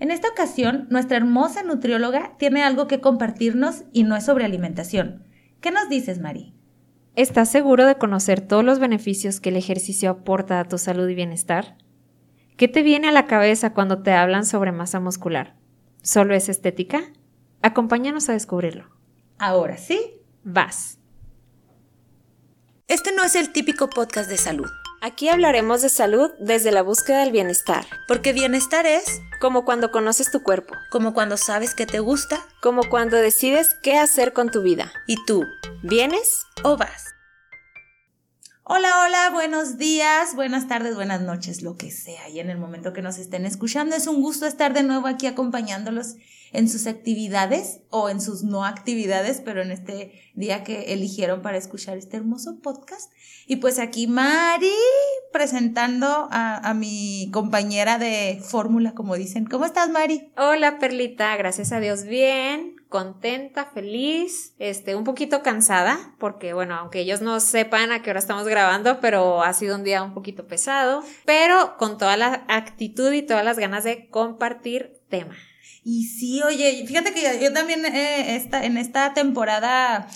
[0.00, 5.24] En esta ocasión, nuestra hermosa nutrióloga tiene algo que compartirnos y no es sobre alimentación.
[5.60, 6.54] ¿Qué nos dices, Mari?
[7.16, 11.16] ¿Estás seguro de conocer todos los beneficios que el ejercicio aporta a tu salud y
[11.16, 11.76] bienestar?
[12.56, 15.56] ¿Qué te viene a la cabeza cuando te hablan sobre masa muscular?
[16.02, 17.02] ¿Solo es estética?
[17.60, 18.88] Acompáñanos a descubrirlo.
[19.38, 19.98] Ahora sí,
[20.44, 20.98] vas.
[22.86, 24.70] Este no es el típico podcast de salud.
[25.00, 27.86] Aquí hablaremos de salud desde la búsqueda del bienestar.
[28.08, 29.04] Porque bienestar es
[29.40, 33.96] como cuando conoces tu cuerpo, como cuando sabes que te gusta, como cuando decides qué
[33.96, 34.92] hacer con tu vida.
[35.06, 35.44] ¿Y tú?
[35.84, 37.14] ¿Vienes o vas?
[38.64, 42.28] Hola, hola, buenos días, buenas tardes, buenas noches, lo que sea.
[42.28, 45.28] Y en el momento que nos estén escuchando, es un gusto estar de nuevo aquí
[45.28, 46.16] acompañándolos
[46.52, 51.58] en sus actividades o en sus no actividades, pero en este día que eligieron para
[51.58, 53.12] escuchar este hermoso podcast.
[53.46, 54.72] Y pues aquí Mari
[55.32, 59.46] presentando a, mi compañera de fórmula, como dicen.
[59.46, 60.32] ¿Cómo estás, Mari?
[60.36, 67.00] Hola, Perlita, gracias a Dios, bien contenta, feliz, este, un poquito cansada, porque bueno, aunque
[67.00, 70.46] ellos no sepan a qué hora estamos grabando, pero ha sido un día un poquito
[70.46, 75.36] pesado, pero con toda la actitud y todas las ganas de compartir tema.
[75.90, 80.06] Y sí, oye, fíjate que yo, también eh, esta, en esta temporada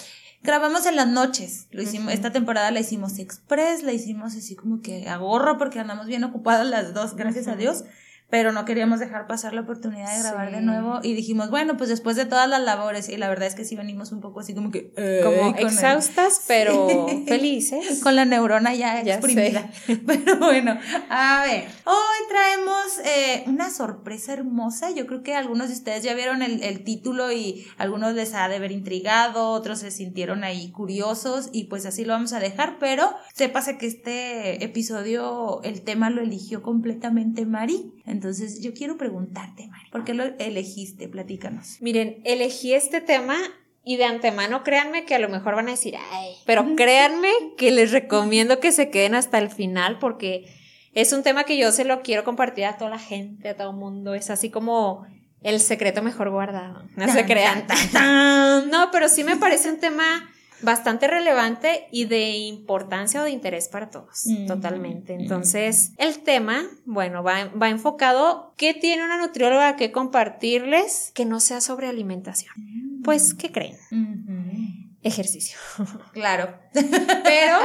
[0.43, 1.67] grabamos en las noches.
[1.71, 5.81] Lo hicimos, esta temporada la hicimos express, la hicimos así como que a gorro porque
[5.81, 7.85] andamos bien ocupadas las dos, gracias a Dios
[8.33, 11.91] pero no queríamos dejar pasar la oportunidad de grabar de nuevo y dijimos, bueno, pues
[11.91, 14.55] después de todas las labores, y la verdad es que sí venimos un poco así
[14.55, 14.91] como que...
[15.23, 18.01] como exhaustas, pero felices.
[18.03, 19.71] Con la neurona ya, exprimida.
[20.07, 20.79] Pero bueno,
[21.11, 24.91] a ver, hoy traemos eh, una sorpresa hermosa.
[24.91, 28.49] Yo creo que algunos de ustedes ya vieron el, el título y algunos les ha
[28.49, 32.79] de haber intrigado, otros se sintieron ahí curiosos y pues así lo vamos a dejar,
[32.81, 37.93] pero sépase que este episodio, el tema lo eligió completamente Mari.
[38.07, 38.22] Entonces,
[38.61, 41.09] yo quiero preguntarte, Mari, ¿por qué lo elegiste?
[41.09, 41.77] Platícanos.
[41.81, 43.37] Miren, elegí este tema
[43.85, 47.71] y de antemano créanme que a lo mejor van a decir, ay, pero créanme que
[47.71, 50.47] les recomiendo que se queden hasta el final porque
[50.95, 53.71] es un tema que yo se lo quiero compartir a toda la gente, a todo
[53.71, 54.15] el mundo.
[54.15, 55.07] Es así como
[55.43, 56.83] el secreto mejor guardado.
[56.97, 57.67] No se crean.
[58.71, 60.31] no, pero sí me parece un tema
[60.63, 65.17] bastante relevante y de importancia o de interés para todos, mm, totalmente.
[65.17, 65.21] Mm.
[65.21, 71.41] Entonces, el tema, bueno, va, va, enfocado, ¿qué tiene una nutrióloga que compartirles que no
[71.41, 72.55] sea sobre alimentación?
[73.05, 73.77] Pues, ¿qué creen?
[75.03, 75.59] Ejercicio.
[76.13, 76.55] Claro.
[76.73, 77.57] Pero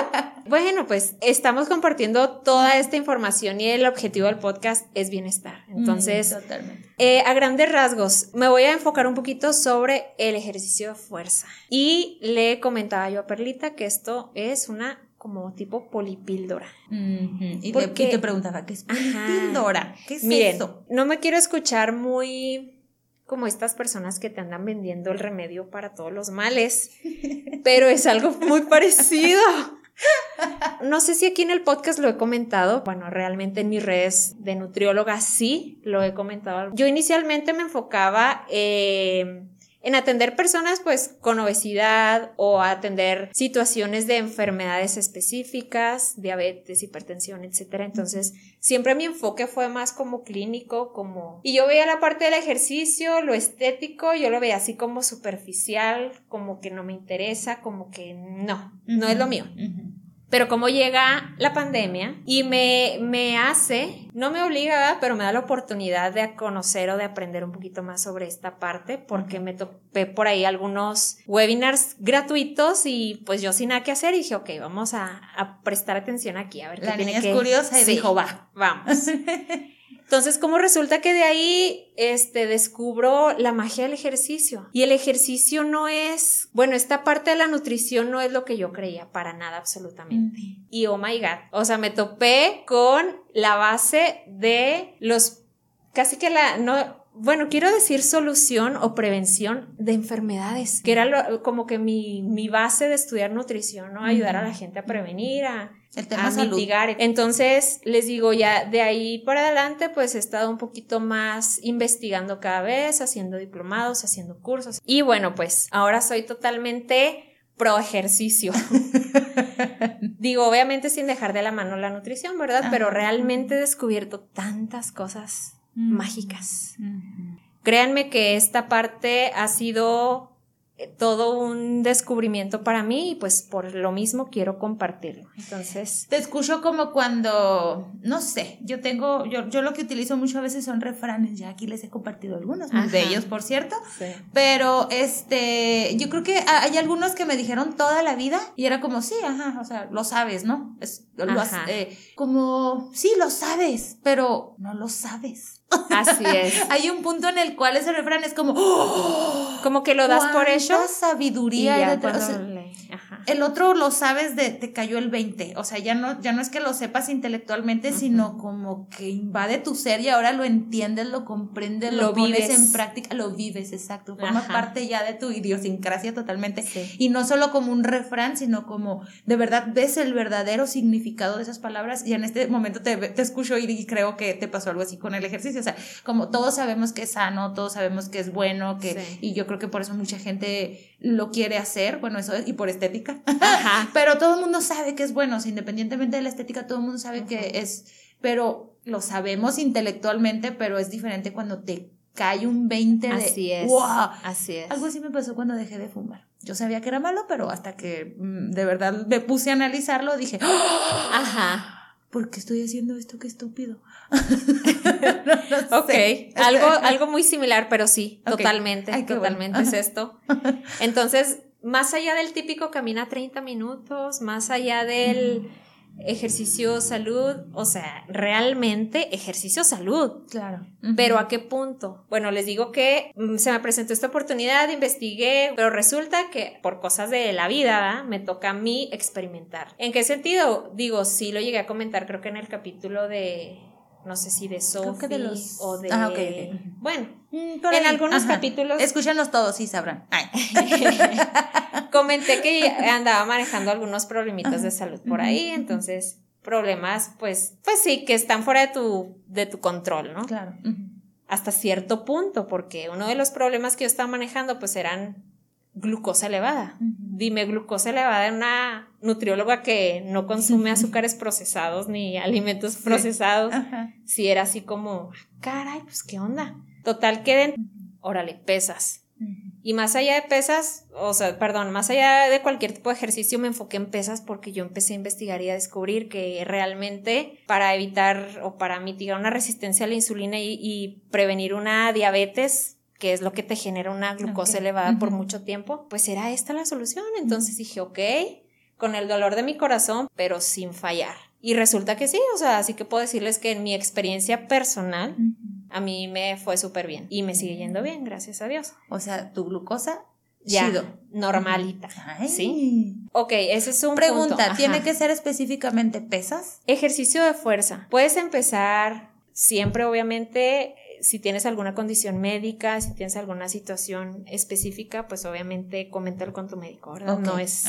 [0.47, 5.63] bueno, pues estamos compartiendo toda esta información y el objetivo del podcast es bienestar.
[5.69, 6.35] Entonces,
[6.97, 11.47] eh, a grandes rasgos, me voy a enfocar un poquito sobre el ejercicio de fuerza.
[11.69, 16.67] Y le comentaba yo a Perlita que esto es una como tipo polipíldora.
[16.89, 19.95] Y, te preguntaba, ¿qué es polipíldora?
[20.07, 20.85] ¿Qué es eso?
[20.89, 22.76] No me quiero escuchar muy
[23.27, 26.91] como estas personas que te andan vendiendo el remedio para todos los males,
[27.63, 29.41] pero es algo muy parecido.
[30.83, 34.35] No sé si aquí en el podcast lo he comentado, bueno, realmente en mis redes
[34.43, 36.71] de nutrióloga sí lo he comentado.
[36.73, 44.17] Yo inicialmente me enfocaba en en atender personas pues con obesidad o atender situaciones de
[44.17, 47.85] enfermedades específicas, diabetes, hipertensión, etcétera.
[47.85, 52.33] Entonces, siempre mi enfoque fue más como clínico, como y yo veía la parte del
[52.33, 57.89] ejercicio, lo estético, yo lo veía así como superficial, como que no me interesa, como
[57.91, 59.45] que no, no es lo mío.
[60.29, 65.31] Pero como llega la pandemia y me, me hace, no me obliga, pero me da
[65.31, 69.53] la oportunidad de conocer o de aprender un poquito más sobre esta parte, porque me
[69.53, 74.49] topé por ahí algunos webinars gratuitos y pues yo sin nada que hacer dije, ok,
[74.59, 75.21] vamos a,
[75.63, 77.29] prestar atención aquí, a ver qué tiene niña que...
[77.29, 79.07] es curiosa y dijo, va, vamos.
[79.89, 84.69] Entonces, como resulta que de ahí, este, descubro la magia del ejercicio.
[84.71, 88.57] Y el ejercicio no es, bueno, esta parte de la nutrición no es lo que
[88.57, 90.39] yo creía, para nada, absolutamente.
[90.69, 95.43] Y oh my God, o sea, me topé con la base de los,
[95.93, 101.65] casi que la, no, bueno, quiero decir solución o prevención de enfermedades, que era como
[101.65, 104.03] que mi, mi, base de estudiar nutrición, ¿no?
[104.03, 106.95] Ayudar a la gente a prevenir, a, el tema a mitigar.
[106.99, 112.39] Entonces, les digo, ya de ahí para adelante, pues he estado un poquito más investigando
[112.39, 114.79] cada vez, haciendo diplomados, haciendo cursos.
[114.85, 117.23] Y bueno, pues ahora soy totalmente
[117.57, 118.53] pro ejercicio.
[120.19, 122.67] digo, obviamente sin dejar de la mano la nutrición, ¿verdad?
[122.69, 126.75] Pero realmente he descubierto tantas cosas mágicas.
[127.61, 130.31] Créanme que esta parte ha sido
[130.97, 135.27] todo un descubrimiento para mí y pues por lo mismo quiero compartirlo.
[135.35, 136.05] Entonces...
[136.07, 140.41] Te escucho como cuando, no sé, yo tengo, yo, yo lo que utilizo mucho a
[140.41, 143.75] veces son refranes, ya aquí les he compartido algunos, de ellos por cierto,
[144.33, 148.79] pero este, yo creo que hay algunos que me dijeron toda la vida y era
[148.79, 150.77] como, sí, ajá, o sea, lo sabes, ¿no?
[150.79, 151.07] Es,
[151.67, 155.56] eh, como, sí, lo sabes, pero no lo sabes.
[155.89, 156.63] Así es.
[156.69, 159.59] Hay un punto en el cual ese refrán es como, ¡Oh!
[159.63, 160.77] como que lo das por hecho.
[160.87, 161.79] sabiduría.
[161.79, 161.83] Y
[163.27, 165.53] el otro lo sabes de, te cayó el 20.
[165.57, 169.57] O sea, ya no, ya no es que lo sepas intelectualmente, sino como que invade
[169.57, 174.15] tu ser y ahora lo entiendes, lo comprendes, lo, pones en práctica, lo vives, exacto.
[174.15, 176.65] Forma parte ya de tu idiosincrasia totalmente.
[176.97, 181.43] Y no solo como un refrán, sino como de verdad ves el verdadero significado de
[181.43, 182.05] esas palabras.
[182.05, 185.15] Y en este momento te, te escucho y creo que te pasó algo así con
[185.15, 188.77] el ejercicio o sea, como todos sabemos que es sano, todos sabemos que es bueno,
[188.79, 192.47] que, y yo creo que por eso mucha gente lo quiere hacer, bueno, eso es,
[192.47, 193.16] y por estética,
[193.93, 196.79] pero todo el mundo sabe que es bueno, o sea, independientemente de la estética, todo
[196.79, 197.85] el mundo sabe que es,
[198.21, 203.67] pero lo sabemos intelectualmente, pero es diferente cuando te cae un 20 de así es,
[203.67, 204.09] wow.
[204.23, 204.71] Así es.
[204.71, 206.25] Algo así me pasó cuando dejé de fumar.
[206.41, 210.17] Yo sabía que era malo, pero hasta que mm, de verdad me puse a analizarlo,
[210.17, 211.09] dije, ¡Oh!
[211.13, 211.77] ajá.
[212.09, 213.19] ¿por qué estoy haciendo esto?
[213.19, 213.79] Qué estúpido.
[215.71, 215.91] ok,
[216.35, 220.19] algo, algo muy similar, pero sí, totalmente, totalmente es esto.
[220.79, 225.49] Entonces, más allá del típico camina 30 minutos, más allá del
[225.99, 230.27] ejercicio salud, o sea, realmente ejercicio salud.
[230.29, 230.65] Claro.
[230.95, 232.05] Pero ¿a qué punto?
[232.09, 236.79] Bueno, les digo que mm, se me presentó esta oportunidad, investigué, pero resulta que por
[236.79, 239.73] cosas de la vida me toca a mí experimentar.
[239.77, 240.71] ¿En qué sentido?
[240.75, 243.59] Digo, sí lo llegué a comentar, creo que en el capítulo de
[244.07, 245.57] no sé si de Sophie de los...
[245.59, 245.91] o de...
[245.91, 248.81] Ah, okay, Bueno, mm, en algunos capítulos...
[248.81, 250.07] Escúchanos todos, sí sabrán.
[251.91, 258.05] Comenté que andaba manejando algunos problemitas de salud por ahí, entonces problemas, pues, pues sí,
[258.05, 260.25] que están fuera de tu, de tu control, ¿no?
[260.25, 260.53] Claro.
[261.27, 265.26] Hasta cierto punto, porque uno de los problemas que yo estaba manejando, pues eran
[265.79, 266.77] glucosa elevada.
[266.79, 273.53] Dime, glucosa elevada en una nutrióloga que no consume azúcares procesados ni alimentos procesados.
[274.05, 276.55] Si era así como, caray, pues qué onda.
[276.83, 277.55] Total, queden,
[278.01, 279.03] órale, pesas.
[279.63, 283.39] Y más allá de pesas, o sea, perdón, más allá de cualquier tipo de ejercicio
[283.39, 287.73] me enfoqué en pesas porque yo empecé a investigar y a descubrir que realmente para
[287.73, 293.21] evitar o para mitigar una resistencia a la insulina y prevenir una diabetes, que es
[293.21, 297.05] lo que te genera una glucosa elevada por mucho tiempo, pues era esta la solución.
[297.19, 297.99] Entonces dije, ok,
[298.77, 301.15] con el dolor de mi corazón, pero sin fallar.
[301.41, 305.15] Y resulta que sí, o sea, así que puedo decirles que en mi experiencia personal,
[305.69, 308.73] a mí me fue súper bien y me sigue yendo bien, gracias a Dios.
[308.89, 310.01] O sea, tu glucosa
[310.43, 311.89] ya, normalita.
[312.27, 312.95] ¿Sí?
[313.11, 316.61] Ok, ese es un Pregunta, ¿tiene que ser específicamente pesas?
[316.67, 317.87] Ejercicio de fuerza.
[317.89, 325.25] Puedes empezar siempre, obviamente, si tienes alguna condición médica, si tienes alguna situación específica, pues
[325.25, 327.19] obviamente coméntalo con tu médico, ¿verdad?
[327.19, 327.65] No es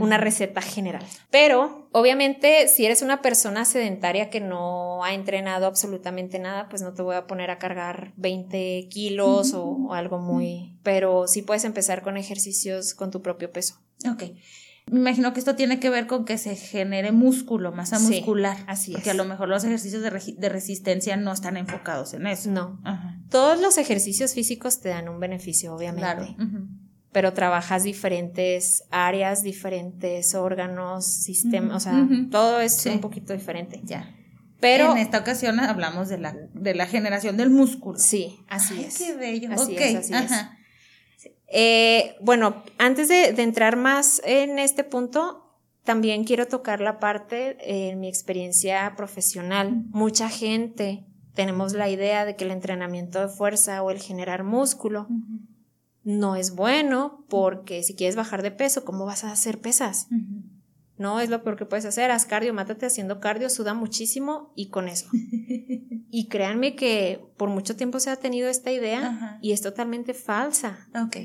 [0.00, 1.04] una receta general.
[1.30, 6.94] Pero obviamente si eres una persona sedentaria que no ha entrenado absolutamente nada, pues no
[6.94, 10.78] te voy a poner a cargar 20 kilos o, o, algo muy...
[10.82, 13.80] Pero sí puedes empezar con ejercicios con tu propio peso.
[14.10, 14.24] Ok.
[14.90, 18.58] Me imagino que esto tiene que ver con que se genere músculo, masa muscular.
[18.66, 18.96] así es.
[18.96, 22.50] Porque a lo mejor los ejercicios de, resistencia no están enfocados en eso.
[22.50, 22.80] No.
[23.30, 26.02] Todos los ejercicios físicos te dan un beneficio, obviamente.
[26.02, 26.36] Claro.
[27.12, 33.80] Pero trabajas diferentes áreas, diferentes órganos, sistemas, o sea, todo es un poquito diferente.
[33.84, 34.14] Ya.
[34.60, 37.98] Pero en esta ocasión hablamos de la, de la generación del músculo.
[37.98, 38.98] Sí, así Ay, es.
[38.98, 39.50] Qué bello.
[39.52, 40.32] Así es, así es.
[41.56, 48.00] Eh, bueno, antes de, entrar más en este punto, también quiero tocar la parte en
[48.00, 49.84] mi experiencia profesional.
[49.90, 55.06] Mucha gente tenemos la idea de que el entrenamiento de fuerza o el generar músculo
[56.02, 60.08] no es bueno porque si quieres bajar de peso, ¿cómo vas a hacer pesas?
[60.96, 62.10] No es lo peor que puedes hacer.
[62.10, 65.08] Haz cardio, mátate haciendo cardio, suda muchísimo y con eso.
[65.12, 70.88] y créanme que por mucho tiempo se ha tenido esta idea y es totalmente falsa.
[70.94, 71.16] Ok.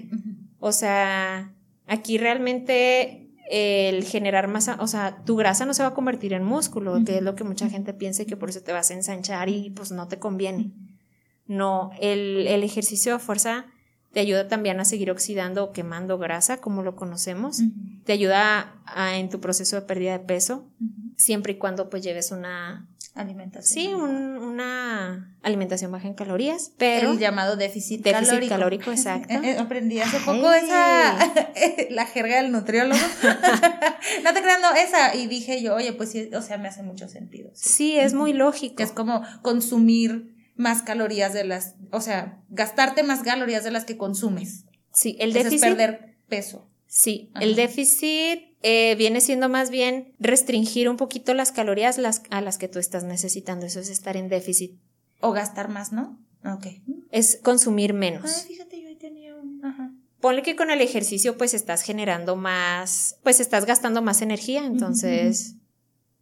[0.59, 1.53] O sea,
[1.85, 6.43] aquí realmente el generar masa, o sea, tu grasa no se va a convertir en
[6.43, 8.93] músculo, que es lo que mucha gente piensa y que por eso te vas a
[8.93, 10.71] ensanchar y pues no te conviene.
[11.45, 13.65] No, el, el ejercicio de fuerza
[14.11, 17.61] te ayuda también a seguir oxidando o quemando grasa, como lo conocemos,
[18.05, 18.73] te ayuda
[19.13, 20.65] en tu proceso de pérdida de peso,
[21.15, 23.85] siempre y cuando pues lleves una alimentación.
[23.85, 27.11] Sí, una alimentación baja en calorías, pero...
[27.11, 28.91] El llamado déficit, déficit calórico.
[28.91, 29.33] exacto.
[29.33, 31.17] Eh, aprendí hace poco esa,
[31.89, 32.99] la jerga del nutriólogo.
[34.23, 35.15] no te creando esa.
[35.15, 37.51] Y dije yo, oye, pues sí, o sea, me hace mucho sentido.
[37.53, 38.81] Sí, es muy lógico.
[38.81, 43.95] Es como consumir más calorías de las, o sea, gastarte más calorías de las que
[43.95, 44.65] consumes.
[44.91, 45.53] Sí, el déficit.
[45.53, 46.69] Es perder peso.
[46.85, 52.41] Sí, el déficit eh, viene siendo más bien restringir un poquito las calorías las, a
[52.41, 53.67] las que tú estás necesitando.
[53.67, 54.77] Eso es estar en déficit.
[55.21, 56.19] O gastar más, ¿no?
[56.43, 56.67] Ok.
[57.09, 58.29] Es consumir menos.
[58.29, 59.63] Ah, fíjate, yo ahí tenía un...
[59.63, 59.93] Ajá.
[60.19, 65.55] Ponle que con el ejercicio pues estás generando más, pues estás gastando más energía, entonces,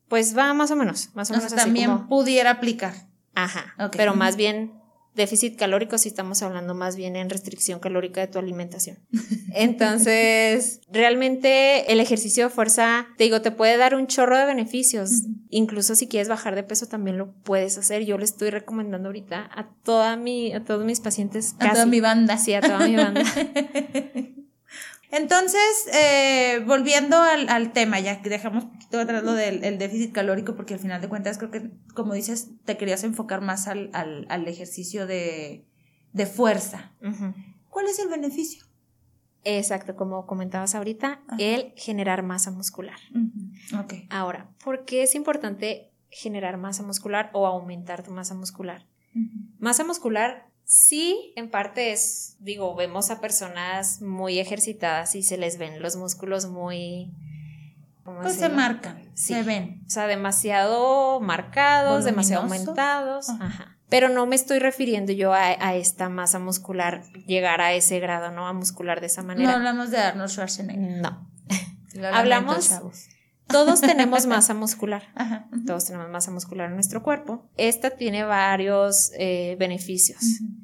[0.08, 1.56] pues va más o menos, más o menos.
[1.56, 3.07] también pudiera aplicar.
[3.38, 3.76] Ajá.
[3.92, 4.74] Pero más bien
[5.14, 9.00] déficit calórico si estamos hablando más bien en restricción calórica de tu alimentación.
[9.54, 15.24] Entonces, realmente el ejercicio de fuerza, te digo, te puede dar un chorro de beneficios.
[15.50, 18.06] Incluso si quieres bajar de peso también lo puedes hacer.
[18.06, 22.00] Yo le estoy recomendando ahorita a toda mi a todos mis pacientes a toda mi
[22.00, 22.38] banda.
[22.38, 23.24] Sí, a toda mi banda.
[25.12, 30.56] Entonces, eh, volviendo al, tema, ya que dejamos un poquito atrás lo del déficit calórico,
[30.56, 35.08] porque al final de cuentas creo que, como dices, te querías enfocar más al, ejercicio
[35.08, 35.66] de,
[36.34, 36.94] fuerza.
[37.70, 38.66] ¿Cuál es el beneficio?
[39.44, 43.00] Exacto, como comentabas ahorita, el generar masa muscular.
[44.10, 48.86] Ahora, ¿por qué es importante generar masa muscular o aumentar tu masa muscular?
[49.58, 55.58] Masa muscular Sí, en parte es, digo, vemos a personas muy ejercitadas y se les
[55.58, 57.14] ven los músculos muy...
[58.04, 59.82] pues se marcan, se ven.
[59.88, 63.30] O sea, demasiado marcados, demasiado aumentados.
[63.30, 63.78] Ajá.
[63.88, 68.46] Pero no me estoy refiriendo yo a, esta masa muscular, llegar a ese grado, ¿no?
[68.46, 69.50] A muscular de esa manera.
[69.50, 71.02] No hablamos de Arnold Schwarzenegger.
[71.02, 71.32] No.
[72.12, 72.74] Hablamos
[73.48, 75.04] todos tenemos masa muscular.
[75.66, 77.50] Todos tenemos masa muscular en nuestro cuerpo.
[77.58, 80.20] Esta tiene varios eh, beneficios.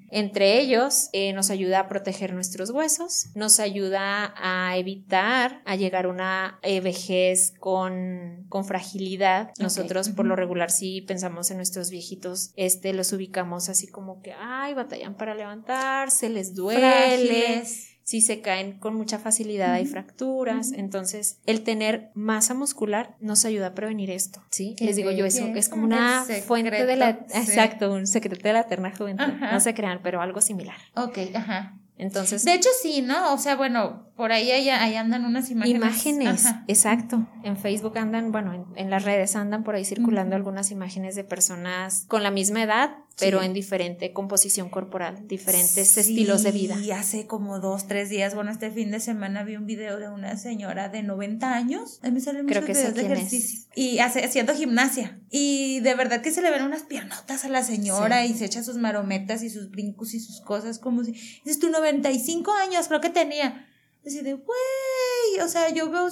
[0.10, 6.06] Entre ellos, eh, nos ayuda a proteger nuestros huesos, nos ayuda a evitar a llegar
[6.06, 9.52] a una eh, vejez con, con fragilidad.
[9.60, 14.34] Nosotros, por lo regular, si pensamos en nuestros viejitos, este, los ubicamos así como que,
[14.40, 17.63] ay, batallan para levantarse, les duele
[18.03, 23.67] si se caen con mucha facilidad hay fracturas, entonces el tener masa muscular nos ayuda
[23.67, 24.75] a prevenir esto, ¿sí?
[24.79, 28.62] Les digo yo, eso es como una fuente de la, exacto, un secreto de la
[28.62, 30.77] eterna juventud, no se crean, pero algo similar.
[30.95, 31.79] Ok, ajá.
[31.98, 32.43] Entonces.
[32.43, 33.33] De hecho, sí, ¿no?
[33.33, 35.75] O sea, bueno, por ahí, ahí, andan unas imágenes.
[35.75, 37.27] Imágenes, exacto.
[37.43, 42.05] En Facebook andan, bueno, en, las redes andan por ahí circulando algunas imágenes de personas
[42.07, 46.79] con la misma edad, pero en diferente composición corporal, diferentes estilos de vida.
[46.79, 50.10] Y hace como dos, tres días, bueno, este fin de semana vi un video de
[50.10, 52.00] una señora de 90 años.
[52.01, 53.60] A mí me salen muchos videos de ejercicio.
[53.75, 55.20] Y hace, haciendo gimnasia.
[55.29, 58.63] Y de verdad que se le ven unas piernotas a la señora y se echa
[58.63, 61.12] sus marometas y sus brincos y sus cosas como si.
[61.12, 63.67] Dices tú, 95 años creo que tenía.
[64.05, 66.10] Así de, güey, o sea, yo veo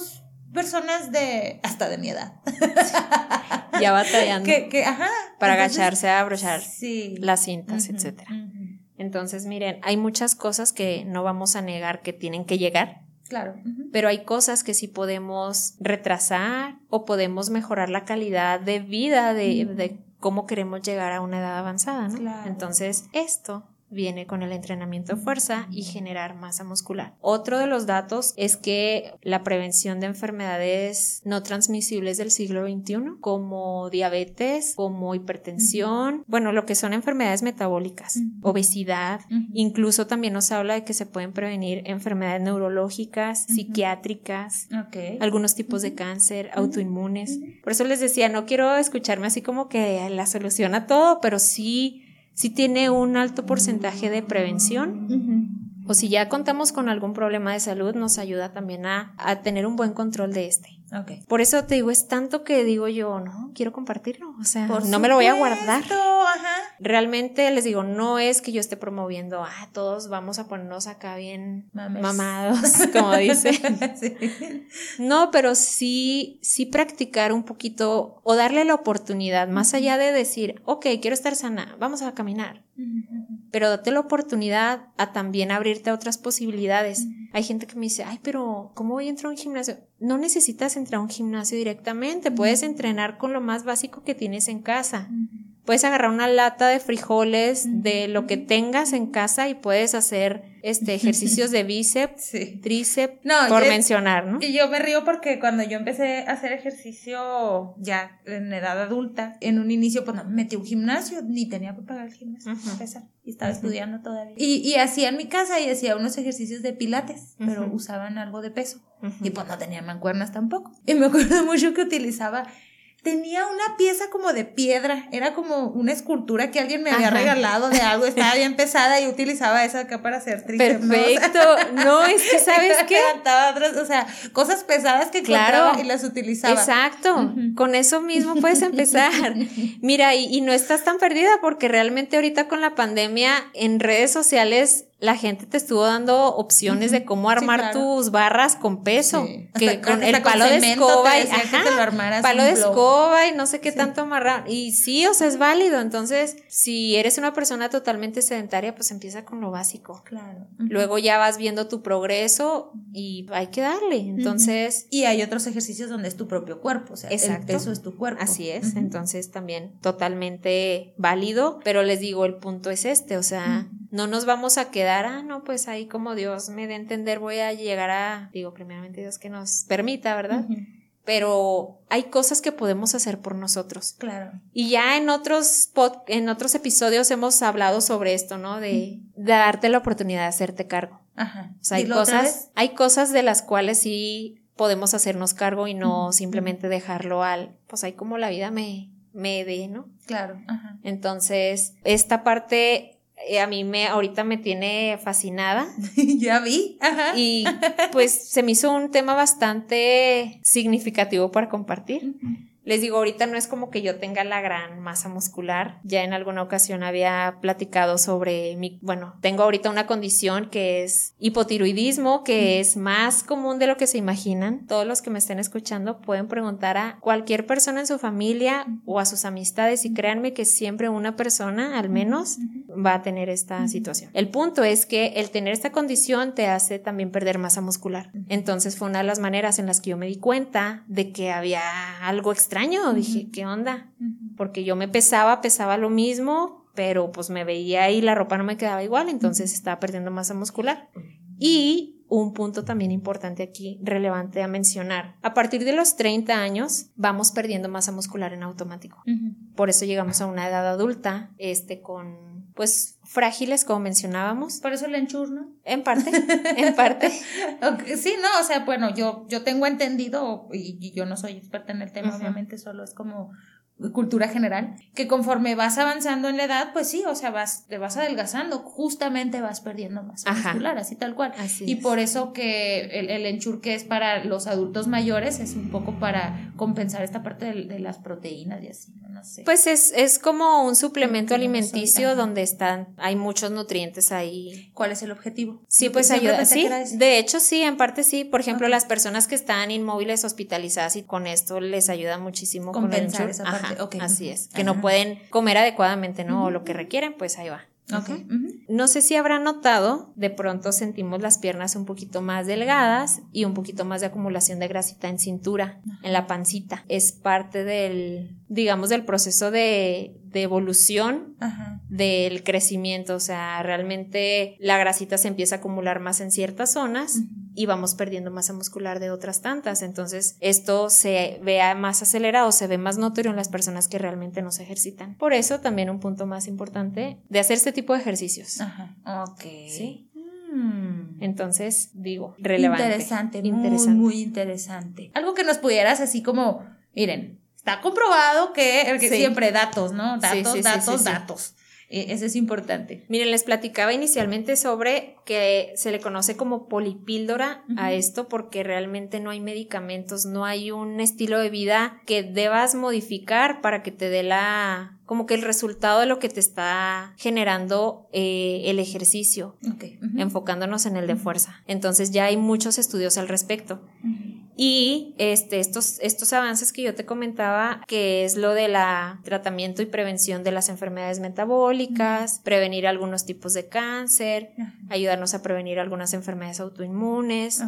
[0.52, 2.34] personas de, hasta de mi edad.
[3.80, 4.46] ya batallando.
[4.46, 5.08] Que, que, ajá.
[5.38, 6.60] Para agacharse a abrochar
[7.18, 8.30] las cintas, etcétera.
[8.96, 13.02] Entonces, miren, hay muchas cosas que no vamos a negar que tienen que llegar.
[13.28, 13.56] Claro.
[13.92, 19.64] Pero hay cosas que sí podemos retrasar o podemos mejorar la calidad de vida de,
[19.64, 22.18] de cómo queremos llegar a una edad avanzada, ¿no?
[22.18, 22.48] Claro.
[22.48, 27.14] Entonces, esto viene con el entrenamiento de fuerza y generar masa muscular.
[27.20, 33.18] Otro de los datos es que la prevención de enfermedades no transmisibles del siglo XXI,
[33.20, 39.20] como diabetes, como hipertensión, bueno, lo que son enfermedades metabólicas, obesidad,
[39.52, 44.68] incluso también nos habla de que se pueden prevenir enfermedades neurológicas, psiquiátricas,
[45.20, 47.38] algunos tipos de cáncer, autoinmunes.
[47.62, 51.38] Por eso les decía, no quiero escucharme así como que la solución a todo, pero
[51.38, 52.01] sí
[52.34, 55.71] si tiene un alto porcentaje de prevención.
[55.92, 59.66] O si ya contamos con algún problema de salud, nos ayuda también a, a tener
[59.66, 60.80] un buen control de este.
[61.02, 61.20] Okay.
[61.28, 64.98] Por eso te digo, es tanto que digo yo, no, quiero compartirlo, o sea, no
[65.00, 65.82] me lo voy a guardar.
[65.82, 66.56] Ajá.
[66.80, 71.16] Realmente les digo, no es que yo esté promoviendo, ah, todos vamos a ponernos acá
[71.16, 73.54] bien mamados, como dicen.
[74.98, 80.62] No, pero sí, sí practicar un poquito o darle la oportunidad, más allá de decir,
[80.64, 82.62] ok, quiero estar sana, vamos a caminar
[83.52, 87.06] pero date la oportunidad a también abrirte a otras posibilidades.
[87.32, 89.76] Hay gente que me dice, ay, pero ¿cómo voy a entrar a un gimnasio?
[90.00, 94.48] No necesitas entrar a un gimnasio directamente, puedes entrenar con lo más básico que tienes
[94.48, 95.08] en casa.
[95.64, 100.42] Puedes agarrar una lata de frijoles, de lo que tengas en casa y puedes hacer
[100.62, 104.38] este ejercicios de bíceps, tríceps, por mencionar, ¿no?
[104.40, 109.36] Y yo me río porque cuando yo empecé a hacer ejercicio ya en edad adulta,
[109.40, 112.52] en un inicio pues no, me metí un gimnasio, ni tenía que pagar el gimnasio,
[113.24, 114.34] y estaba estudiando todavía.
[114.36, 118.42] Y, y hacía en mi casa y hacía unos ejercicios de pilates, pero usaban algo
[118.42, 118.80] de peso.
[119.20, 120.72] Y pues no tenía mancuernas tampoco.
[120.86, 122.46] Y me acuerdo mucho que utilizaba
[123.02, 127.68] tenía una pieza como de piedra, era como una escultura que alguien me había regalado
[127.68, 130.86] de algo, estaba bien pesada y utilizaba esa acá para hacer tríceps.
[130.86, 131.40] Perfecto,
[131.74, 132.98] no, es que sabes qué,
[133.80, 136.54] o sea, cosas pesadas que claro y las utilizaba.
[136.54, 139.34] Exacto, con eso mismo puedes empezar.
[139.80, 144.12] Mira, y, y no estás tan perdida porque realmente ahorita con la pandemia en redes
[144.12, 149.26] sociales la gente te estuvo dando opciones de cómo armar tus barras con peso,
[149.58, 151.26] que con el palo de escoba y
[152.22, 154.44] palo de escoba y no sé qué tanto amarrar.
[154.48, 155.80] Y sí, o sea, es válido.
[155.80, 160.04] Entonces, si eres una persona totalmente sedentaria, pues empieza con lo básico.
[160.04, 160.46] Claro.
[160.58, 163.98] Luego ya vas viendo tu progreso y hay que darle.
[163.98, 167.82] Entonces, y hay otros ejercicios donde es tu propio cuerpo, o sea, el peso es
[167.82, 168.22] tu cuerpo.
[168.22, 168.76] Así es.
[168.76, 174.24] Entonces, también totalmente válido, pero les digo, el punto es este, o sea, no nos
[174.24, 177.52] vamos a quedar, ah, no, pues ahí como Dios me dé a entender, voy a
[177.52, 180.46] llegar a, digo, primeramente Dios que nos permita, ¿verdad?
[181.04, 183.94] Pero hay cosas que podemos hacer por nosotros.
[183.98, 184.32] Claro.
[184.54, 185.70] Y ya en otros
[186.06, 188.60] en otros episodios hemos hablado sobre esto, ¿no?
[188.60, 191.02] De, darte la oportunidad de hacerte cargo.
[191.14, 191.52] Ajá.
[191.60, 196.12] O sea, hay cosas, hay cosas de las cuales sí podemos hacernos cargo y no
[196.12, 199.88] simplemente dejarlo al, pues ahí como la vida me, me dé, ¿no?
[200.06, 200.40] Claro.
[200.46, 200.78] Ajá.
[200.82, 203.01] Entonces, esta parte
[203.40, 205.66] a mí me ahorita me tiene fascinada.
[206.18, 206.76] ya vi.
[206.80, 207.16] Ajá.
[207.16, 207.44] Y
[207.92, 212.14] pues se me hizo un tema bastante significativo para compartir.
[212.64, 215.80] Les digo, ahorita no es como que yo tenga la gran masa muscular.
[215.82, 221.14] Ya en alguna ocasión había platicado sobre mi, bueno, tengo ahorita una condición que es
[221.18, 224.66] hipotiroidismo, que es más común de lo que se imaginan.
[224.66, 229.00] Todos los que me estén escuchando pueden preguntar a cualquier persona en su familia o
[229.00, 232.38] a sus amistades y créanme que siempre una persona, al menos,
[232.70, 234.10] va a tener esta situación.
[234.14, 238.12] El punto es que el tener esta condición te hace también perder masa muscular.
[238.28, 241.32] Entonces fue una de las maneras en las que yo me di cuenta de que
[241.32, 241.60] había
[242.02, 243.90] algo extraño extraño, dije, ¿qué onda?
[244.36, 248.44] Porque yo me pesaba, pesaba lo mismo, pero pues me veía y la ropa no
[248.44, 250.90] me quedaba igual, entonces estaba perdiendo masa muscular.
[251.38, 255.16] Y un punto también importante aquí, relevante a mencionar.
[255.22, 259.02] A partir de los 30 años vamos perdiendo masa muscular en automático.
[259.56, 264.60] Por eso llegamos a una edad adulta, este, con pues frágiles, como mencionábamos.
[264.60, 265.52] Por eso el enchurno.
[265.64, 266.10] En parte,
[266.56, 267.10] en parte.
[267.10, 271.72] Sí, no, o sea, bueno, yo, yo tengo entendido, y, y yo no soy experta
[271.72, 273.32] en el tema, obviamente, solo es como
[273.92, 277.78] cultura general, que conforme vas avanzando en la edad, pues sí, o sea, vas, te
[277.78, 281.32] vas adelgazando, justamente vas perdiendo más muscular, así tal cual.
[281.60, 285.98] y por eso que el, el enchurque es para los adultos mayores, es un poco
[285.98, 289.42] para compensar esta parte de, las proteínas y así, no sé.
[289.44, 294.70] Pues es, es como un suplemento alimenticio donde están, hay muchos nutrientes ahí.
[294.74, 295.62] ¿Cuál es el objetivo?
[295.68, 299.34] Sí, pues ayuda, sí, de hecho sí, en parte sí, por ejemplo, las personas que
[299.34, 303.61] están inmóviles hospitalizadas y con esto les ayuda muchísimo compensar esa parte.
[304.00, 306.44] Así es, que no pueden comer adecuadamente, ¿no?
[306.44, 307.62] O lo que requieren, pues ahí va.
[307.92, 308.26] Okay.
[308.68, 313.44] No sé si habrán notado, de pronto sentimos las piernas un poquito más delgadas y
[313.44, 316.84] un poquito más de acumulación de grasita en cintura, en la pancita.
[316.88, 321.36] Es parte del, digamos, del proceso de, de evolución
[321.88, 323.14] del crecimiento.
[323.14, 327.20] O sea, realmente la grasita se empieza a acumular más en ciertas zonas
[327.54, 329.80] y vamos perdiendo masa muscular de otras tantas.
[329.80, 334.42] Entonces, esto se vea más acelerado, se ve más notorio en las personas que realmente
[334.42, 335.16] no se ejercitan.
[335.16, 338.60] Por eso, también un punto más importante de hacer este tipo de ejercicios.
[338.60, 338.96] Ajá.
[339.30, 339.44] Ok.
[339.68, 340.10] Sí.
[340.52, 341.22] Hmm.
[341.22, 342.84] Entonces, digo, relevante.
[342.84, 343.94] Interesante, interesante.
[343.94, 345.10] Muy, muy interesante.
[345.14, 350.18] Algo que nos pudieras así como, miren, está comprobado que, que siempre datos, ¿no?
[350.18, 351.54] Datos, datos, datos.
[351.88, 353.04] E, ese es importante.
[353.08, 359.20] Miren, les platicaba inicialmente sobre que se le conoce como polipíldora a esto porque realmente
[359.20, 364.08] no hay medicamentos, no hay un estilo de vida que debas modificar para que te
[364.08, 369.58] dé la como que el resultado de lo que te está generando eh, el ejercicio,
[370.16, 371.62] enfocándonos en el de fuerza.
[371.66, 373.82] Entonces ya hay muchos estudios al respecto.
[374.56, 379.82] Y este, estos, estos avances que yo te comentaba, que es lo de la tratamiento
[379.82, 384.50] y prevención de las enfermedades metabólicas, prevenir algunos tipos de cáncer,
[384.90, 387.62] ayudarnos a prevenir algunas enfermedades autoinmunes.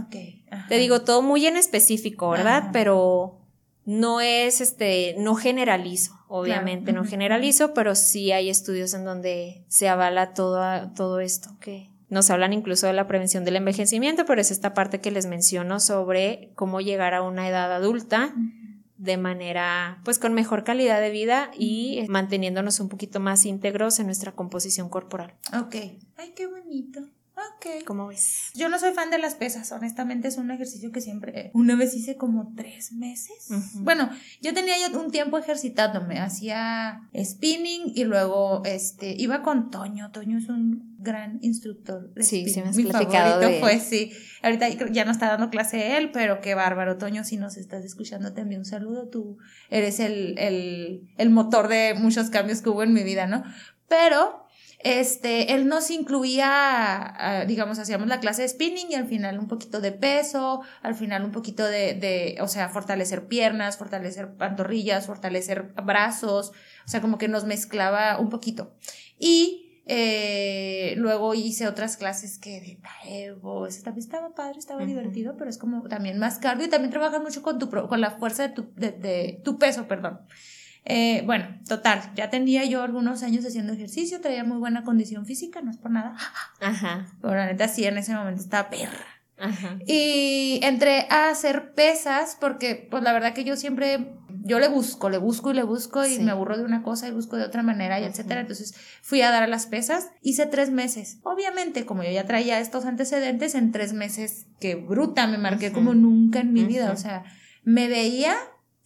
[0.68, 2.70] Te digo todo muy en específico, ¿verdad?
[2.72, 3.40] Pero
[3.86, 9.88] no es este, no generalizo, obviamente, no generalizo, pero sí hay estudios en donde se
[9.88, 14.52] avala todo, todo esto, que nos hablan incluso de la prevención del envejecimiento, pero es
[14.52, 18.32] esta parte que les menciono sobre cómo llegar a una edad adulta
[18.96, 24.06] de manera, pues con mejor calidad de vida y manteniéndonos un poquito más íntegros en
[24.06, 25.34] nuestra composición corporal.
[25.60, 25.74] Ok.
[26.16, 27.00] Ay, qué bonito.
[27.36, 27.84] Ok.
[27.84, 28.50] ¿Cómo ves?
[28.54, 31.94] Yo no soy fan de las pesas, honestamente es un ejercicio que siempre, una vez
[31.94, 33.48] hice como tres meses.
[33.74, 34.08] Bueno,
[34.40, 40.38] yo tenía yo un tiempo ejercitándome, hacía spinning y luego este, iba con Toño, Toño
[40.38, 42.12] es un gran instructor.
[42.20, 44.12] sí, sí, me has Mi favorito de fue, sí.
[44.42, 48.32] Ahorita ya no está dando clase él, pero qué bárbaro, Toño, si nos estás escuchando,
[48.32, 49.38] te envío un saludo, tú
[49.70, 53.42] eres el, el, el motor de muchos cambios que hubo en mi vida, ¿no?
[53.88, 54.43] Pero
[54.84, 59.48] este, él nos incluía, ah, digamos, hacíamos la clase de spinning y al final un
[59.48, 65.06] poquito de peso, al final un poquito de, de, o sea, fortalecer piernas, fortalecer pantorrillas,
[65.06, 66.52] fortalecer brazos,
[66.84, 68.76] o sea, como que nos mezclaba un poquito.
[69.18, 75.36] Y eh, luego hice otras clases que de taego, eso también estaba padre, estaba divertido,
[75.38, 78.48] pero es como también más cardio y también trabajas mucho con tu, con la fuerza
[78.48, 80.20] de tu, de, de tu peso, perdón.
[80.86, 85.62] Eh, bueno, total, ya tenía yo algunos años haciendo ejercicio, traía muy buena condición física,
[85.62, 86.14] no es por nada,
[86.60, 89.06] Ajá, pero la neta sí, en ese momento estaba perra.
[89.38, 89.78] ajá.
[89.86, 94.12] Y entré a hacer pesas porque, pues la verdad que yo siempre,
[94.44, 96.22] yo le busco, le busco y le busco y Sí.
[96.22, 98.42] me aburro de una cosa y busco de otra manera y etcétera.
[98.42, 101.18] Entonces fui a dar a las pesas, hice tres meses.
[101.22, 105.76] Obviamente, como yo ya traía estos antecedentes, en tres meses, que bruta, me marqué Ujú.
[105.76, 106.92] como nunca en mi vida.
[106.92, 107.24] O sea,
[107.64, 108.36] me veía,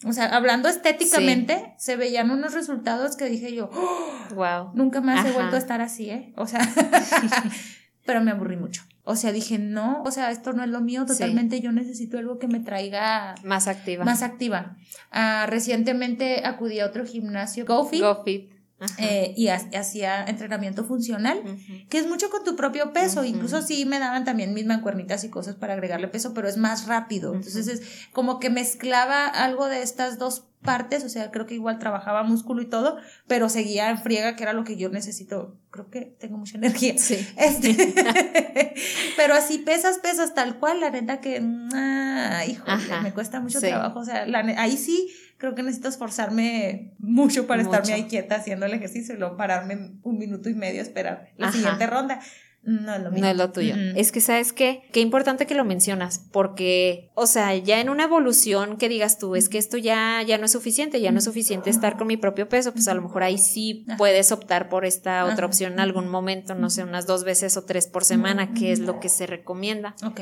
[0.07, 4.71] o sea, hablando estéticamente, se veían unos resultados que dije yo, "Oh, Wow.
[4.75, 5.37] Nunca más he Ajá.
[5.39, 6.33] vuelto a estar así, ¿eh?
[6.37, 6.61] O sea,
[8.07, 8.83] pero me aburrí mucho.
[9.05, 11.15] O sea, dije, no, o sea, esto no es lo mío, Sí.
[11.15, 14.05] totalmente yo necesito algo que me traiga Más activa.
[14.05, 14.77] más activa.
[15.11, 18.51] Ah, recientemente acudí a otro gimnasio, GoFit, Go fit.
[18.53, 18.58] Ajá.
[18.99, 21.43] Eh, y ha- hacía entrenamiento funcional.
[21.89, 25.31] Que es mucho con tu propio peso, incluso sí me daban también mis mancuernitas y
[25.31, 27.35] cosas para agregarle peso, pero es más rápido.
[27.35, 31.79] Entonces es como que mezclaba algo de estas dos partes, o sea, creo que igual
[31.79, 32.97] trabajaba músculo y todo,
[33.29, 35.57] pero seguía en friega, que era lo que yo necesito.
[35.71, 36.99] Creo que tengo mucha energía.
[36.99, 37.25] Sí.
[37.37, 37.95] Este,
[39.17, 41.41] pero así pesas, pesas tal cual, la neta que,
[41.75, 43.69] ah, Ajá, me cuesta mucho sí.
[43.69, 47.95] trabajo, o sea, la ahí sí creo que necesito esforzarme mucho para estarme Mucho.
[47.95, 51.49] ahí quieta haciendo el ejercicio y luego pararme un minuto y medio a esperar la
[51.49, 51.57] Ajá.
[51.57, 52.21] siguiente ronda.
[52.65, 53.25] No es lo mismo.
[53.25, 53.77] No es lo tuyo.
[53.77, 53.97] Mm.
[53.97, 54.83] Es que, ¿sabes qué?
[54.93, 59.37] Qué importante que lo mencionas, porque, o sea, ya en una evolución que digas tú,
[59.37, 62.17] es que esto ya, ya no es suficiente, ya no es suficiente estar con mi
[62.17, 63.97] propio peso, pues a lo mejor ahí sí Ajá.
[63.97, 67.65] puedes optar por esta otra opción en algún momento, no sé, unas dos veces o
[67.65, 69.95] tres por semana, que es lo que se recomienda.
[70.05, 70.21] Ok.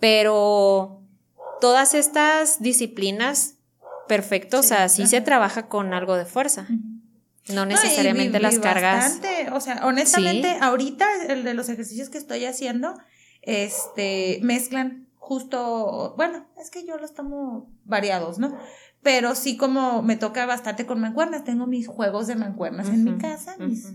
[0.00, 1.02] Pero
[1.60, 3.58] todas estas disciplinas,
[4.14, 6.66] perfecto, o sea, sí se trabaja con algo de fuerza,
[7.54, 9.04] no necesariamente y- las y cargas.
[9.20, 10.58] bastante, o sea, honestamente, Sí.
[10.60, 12.98] ahorita el de los ejercicios que estoy haciendo,
[13.42, 18.58] este, mezclan justo, bueno, es que yo los tomo variados, ¿no?
[19.02, 23.16] Pero sí como me toca bastante con mancuernas, tengo mis juegos de mancuernas en mi
[23.18, 23.92] casa, mis.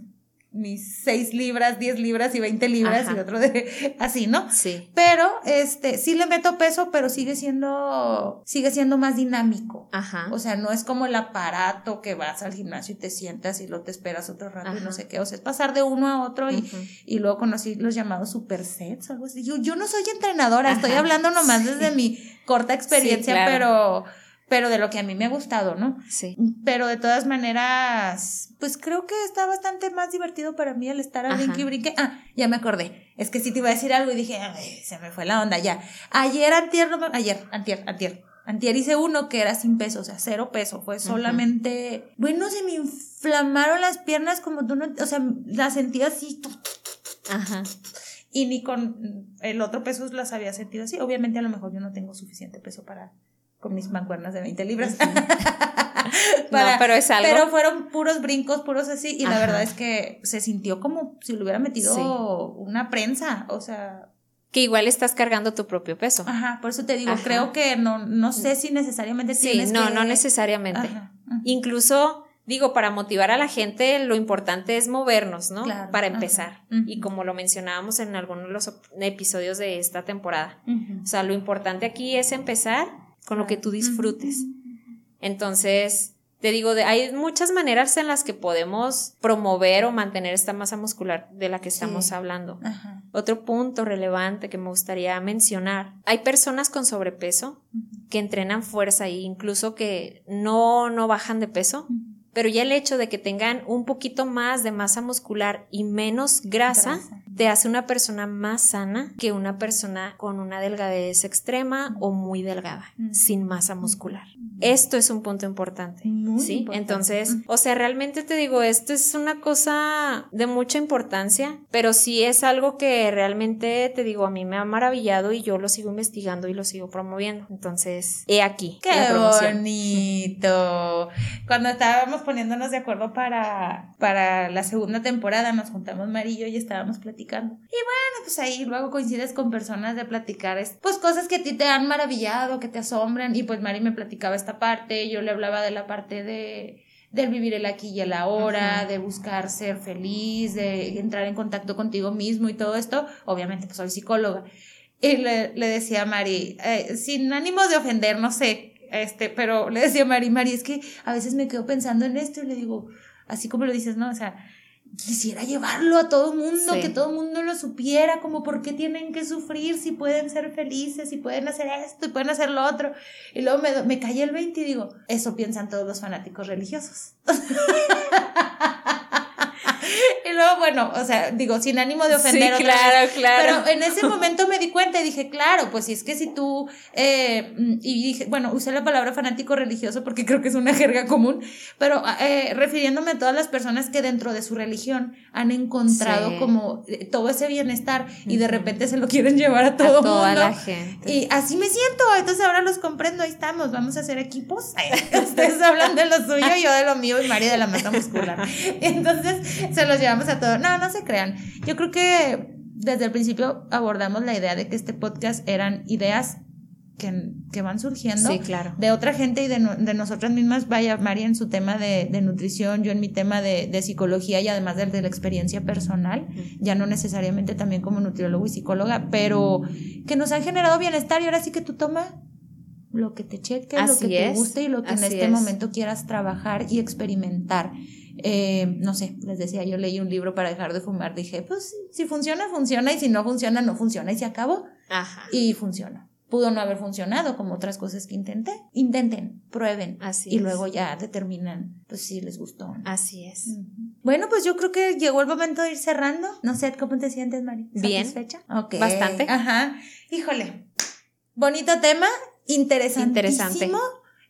[0.56, 3.18] Mis 6 libras, 10 libras y 20 libras Ajá.
[3.18, 4.50] y otro de así, ¿no?
[4.50, 9.90] Sí, Pero este sí le meto peso, pero sigue siendo sigue siendo más dinámico.
[9.92, 10.28] ajá.
[10.32, 13.68] O sea, no es como el aparato que vas al gimnasio y te sientas y
[13.68, 15.20] luego te esperas otro rato y no sé qué.
[15.20, 16.70] O sea, es pasar de uno a otro y,
[17.06, 19.44] y luego conocí los llamados supersets o algo así.
[19.44, 21.68] Yo, yo no soy entrenadora, estoy hablando nomás Sí.
[21.68, 23.52] desde mi corta experiencia, claro.
[23.52, 24.06] pero,
[24.48, 25.98] pero de lo que a mí me ha gustado, ¿no?
[26.10, 26.38] Sí.
[26.64, 31.26] Pero de todas maneras, pues creo que está bastante más divertido para mí el estar
[31.26, 31.94] a brinque y brinque.
[31.98, 33.12] Ah, ya me acordé.
[33.18, 35.42] Es que sí te iba a decir algo y dije, "Ay, se me fue la
[35.42, 35.82] onda ya.
[36.12, 38.24] Ayer, antier, no me- ayer, antier, antier.
[38.48, 40.84] Antier hice uno que era sin peso, o sea, cero peso.
[40.84, 46.08] Fue solamente, bueno, se me inflamaron las piernas como tú no, o sea, las sentía
[46.08, 46.42] así.
[47.32, 47.64] Ajá.
[48.32, 51.00] Y ni con el otro peso las había sentido así.
[51.00, 53.14] Obviamente a lo mejor yo no tengo suficiente peso para
[53.66, 54.96] con mis mancuernas de 20 libras.
[56.52, 57.28] Para- no, pero es algo.
[57.28, 61.34] pero fueron puros brincos, puros así, y la verdad es que se sintió como si
[61.34, 62.02] le hubiera metido Sí.
[62.58, 64.10] una prensa, o sea,
[64.52, 66.24] que igual estás cargando tu propio peso.
[66.28, 67.24] ajá, por eso te digo, Ajá.
[67.24, 70.80] creo que no, no sé si necesariamente sí, tienes no, que- no necesariamente.
[70.88, 71.12] Ajá.
[71.44, 75.64] Incluso, digo, para motivar a la gente, lo importante es movernos, ¿no?
[75.64, 76.62] Claro, Para empezar.
[76.70, 80.62] Y como lo mencionábamos en algunos de los episodios de esta temporada.
[81.04, 82.88] O sea, lo importante aquí es empezar
[83.26, 84.46] con lo que tú disfrutes.
[85.20, 90.54] Entonces, te digo, de, hay muchas maneras en las que podemos promover o mantener esta
[90.54, 92.60] masa muscular de la que estamos hablando.
[93.12, 97.62] Otro punto relevante que me gustaría mencionar, hay personas con sobrepeso
[98.10, 101.88] que entrenan fuerza e incluso que no, no bajan de peso
[102.36, 106.42] pero ya el hecho de que tengan un poquito más de masa muscular y menos
[106.44, 107.00] grasa,
[107.36, 112.42] te hace una persona más sana que una persona con una delgadez extrema o muy
[112.42, 114.28] delgada, sin masa muscular.
[114.62, 116.04] Esto es un punto importante,
[116.40, 116.66] ¿sí?
[116.72, 122.24] Entonces, o sea, realmente te digo, esto es una cosa de mucha importancia, pero sí
[122.24, 125.90] es algo que realmente te digo, a mí me ha maravillado y yo lo sigo
[125.90, 127.46] investigando y lo sigo promoviendo.
[127.50, 128.80] Entonces, he aquí.
[128.82, 131.10] Qué bonito.
[131.48, 137.00] Cuando estábamos poniéndonos de acuerdo para, para la segunda temporada, nos juntamos Marillo y estábamos
[137.00, 137.25] platicando.
[137.34, 141.54] Y bueno, pues ahí luego coincides con personas de platicar, pues cosas que a ti
[141.54, 145.32] te han maravillado, que te asombran, y pues Mari me platicaba esta parte, yo le
[145.32, 146.86] hablaba de la parte de
[147.16, 151.76] del vivir el aquí y el ahora, de buscar ser feliz, de entrar en contacto
[151.78, 153.08] contigo mismo y todo esto.
[153.24, 154.44] Obviamente, pues soy psicóloga.
[155.02, 159.80] Y le, decía a Mari, eh, sin ánimo de ofender, no sé, este, pero le
[159.80, 162.56] decía a Mari, Mari, es que a veces me quedo pensando en esto y le
[162.56, 162.90] digo,
[163.28, 164.10] así como lo dices, ¿no?
[164.10, 164.36] O sea,
[164.96, 169.14] quisiera llevarlo a todo mundo, que todo el mundo lo supiera, como por qué tienen
[169.14, 172.94] que sufrir, si pueden ser felices, si pueden hacer esto y pueden hacer lo otro.
[173.34, 177.14] Y luego me, me cae el 20 y digo, eso piensan todos los fanáticos religiosos.
[180.36, 182.58] luego, bueno, o sea, digo, sin ánimo de ofender.
[182.58, 183.62] Sí, claro, claro.
[183.66, 186.28] Pero en ese momento me di cuenta y dije, claro, pues si es que si
[186.28, 190.74] tú, eh, y dije, bueno, usé la palabra fanático religioso porque creo que es una
[190.74, 191.42] jerga común,
[191.78, 196.84] pero eh, refiriéndome a todas las personas que dentro de su religión han encontrado como
[196.88, 200.28] eh, todo ese bienestar y de repente se lo quieren llevar a todo a toda
[200.28, 200.42] mundo.
[200.42, 201.12] la gente.
[201.12, 204.74] Y así me siento, entonces ahora los comprendo, ahí estamos, vamos a hacer equipos.
[205.24, 208.38] Ustedes hablan de lo suyo, yo de lo mío y María de la masa muscular.
[208.82, 210.58] Entonces se los llevamos a.
[210.58, 211.36] No, no se crean.
[211.66, 216.38] Yo creo que desde el principio abordamos la idea de que este podcast eran ideas
[216.98, 218.74] que, que van surgiendo sí, claro.
[218.78, 220.68] de otra gente y de, de, nosotras mismas.
[220.68, 224.40] Vaya, María en su tema de, de nutrición, yo en mi tema de, de psicología
[224.42, 226.28] y además de, la experiencia personal,
[226.60, 229.62] ya no necesariamente también como nutriólogo y psicóloga, pero
[230.08, 232.22] que nos han generado bienestar y ahora sí que tú toma
[232.92, 236.08] lo que te cheque, lo que te guste y lo que en este momento quieras
[236.08, 237.74] trabajar y experimentar.
[238.24, 241.76] Eh, no sé, les decía, yo leí un libro para dejar de fumar, dije, pues
[241.92, 244.66] si funciona, funciona, y si no funciona, no funciona, y se acabó.
[244.90, 245.24] Ajá.
[245.32, 246.10] Y funciona.
[246.30, 248.52] Pudo no haber funcionado como otras cosas que intenté.
[248.74, 249.98] Intenten, prueben.
[250.02, 252.76] Así y luego ya determinan, pues si les gustó.
[252.84, 253.60] Así es.
[254.02, 256.28] Bueno, pues yo creo que llegó el momento de ir cerrando.
[256.42, 257.70] No sé, ¿cómo te sientes, Mari?
[257.74, 258.06] Bien.
[258.06, 258.44] ¿Satisfecha?
[258.50, 258.80] Ok.
[258.80, 259.28] Bastante.
[259.30, 259.76] Ajá.
[260.10, 260.66] Híjole.
[261.36, 262.08] Bonito tema,
[262.48, 263.28] interesantísimo.
[263.38, 263.72] Interesante.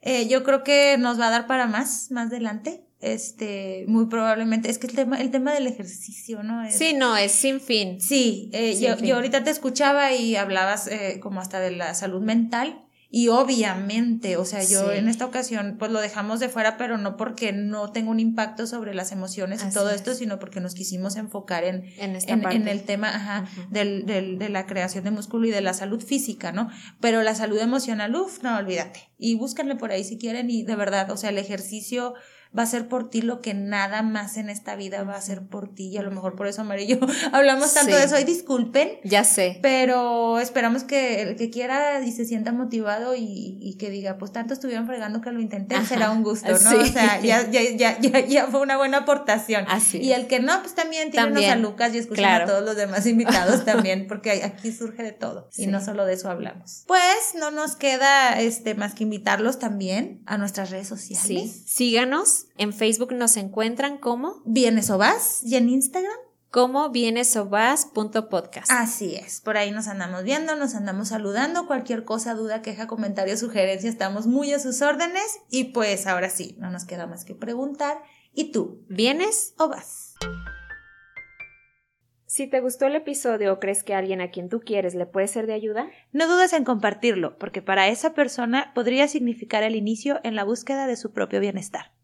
[0.02, 4.70] Eh, yo creo que nos va a dar para más, más adelante este, muy probablemente,
[4.70, 6.70] es que el tema, el tema del ejercicio, ¿no?
[6.72, 8.02] sí, no, es sin fin.
[8.02, 12.22] Sí, eh, yo, yo, ahorita te escuchaba y hablabas eh, como hasta de la salud
[12.22, 16.98] mental y obviamente, o sea, yo en esta ocasión pues lo dejamos de fuera, pero
[16.98, 20.76] no porque no tenga un impacto sobre las emociones y todo esto, sino porque nos
[20.76, 25.48] quisimos enfocar en, en, en, el tema ajá, del, del, de la creación de músculo
[25.48, 26.70] y de la salud física, ¿no?
[27.00, 29.08] Pero la salud emocional, uff, no, olvídate.
[29.18, 32.16] Y búscanle por ahí si quieren y de verdad, o sea, el ejercicio
[32.58, 35.46] va a ser por ti lo que nada más en esta vida va a ser
[35.48, 35.88] por ti.
[35.88, 37.00] Y a lo mejor por eso, Amarillo,
[37.32, 38.20] hablamos tanto de eso.
[38.20, 39.00] Y disculpen.
[39.04, 39.60] Ya sé.
[39.62, 44.54] Pero esperamos que el que quiera y se sienta motivado y, que diga, pues tanto
[44.54, 46.56] estuvieron fregando que lo intenté, será un gusto, ¿no?
[46.56, 49.66] O sea, ya, ya, ya, ya, fue una buena aportación.
[49.68, 49.98] Así.
[49.98, 53.06] Y el que no, pues también tiene a Lucas y escuchen a todos los demás
[53.06, 55.50] invitados también, porque aquí surge de todo.
[55.58, 56.84] Y no solo de eso hablamos.
[56.88, 61.26] Pues no nos queda este más que invitarlos también a nuestras redes sociales.
[61.26, 61.64] Sí.
[61.66, 66.16] Síganos en Facebook nos encuentran como Vienes o Vas y en Instagram
[66.56, 68.72] como bienesobas.podcast.
[68.72, 73.36] Así es, por ahí nos andamos viendo, nos andamos saludando, cualquier cosa, duda, queja, comentario,
[73.36, 77.36] sugerencia, estamos muy a sus órdenes y pues ahora sí, no nos queda más que
[77.36, 77.98] preguntar.
[78.34, 78.86] ¿Y tú?
[78.88, 80.14] ¿Vienes o vas?
[82.26, 85.28] Si te gustó el episodio o crees que alguien a quien tú quieres le puede
[85.28, 90.20] ser de ayuda, no dudes en compartirlo, porque para esa persona podría significar el inicio
[90.24, 91.92] en la búsqueda de su propio bienestar.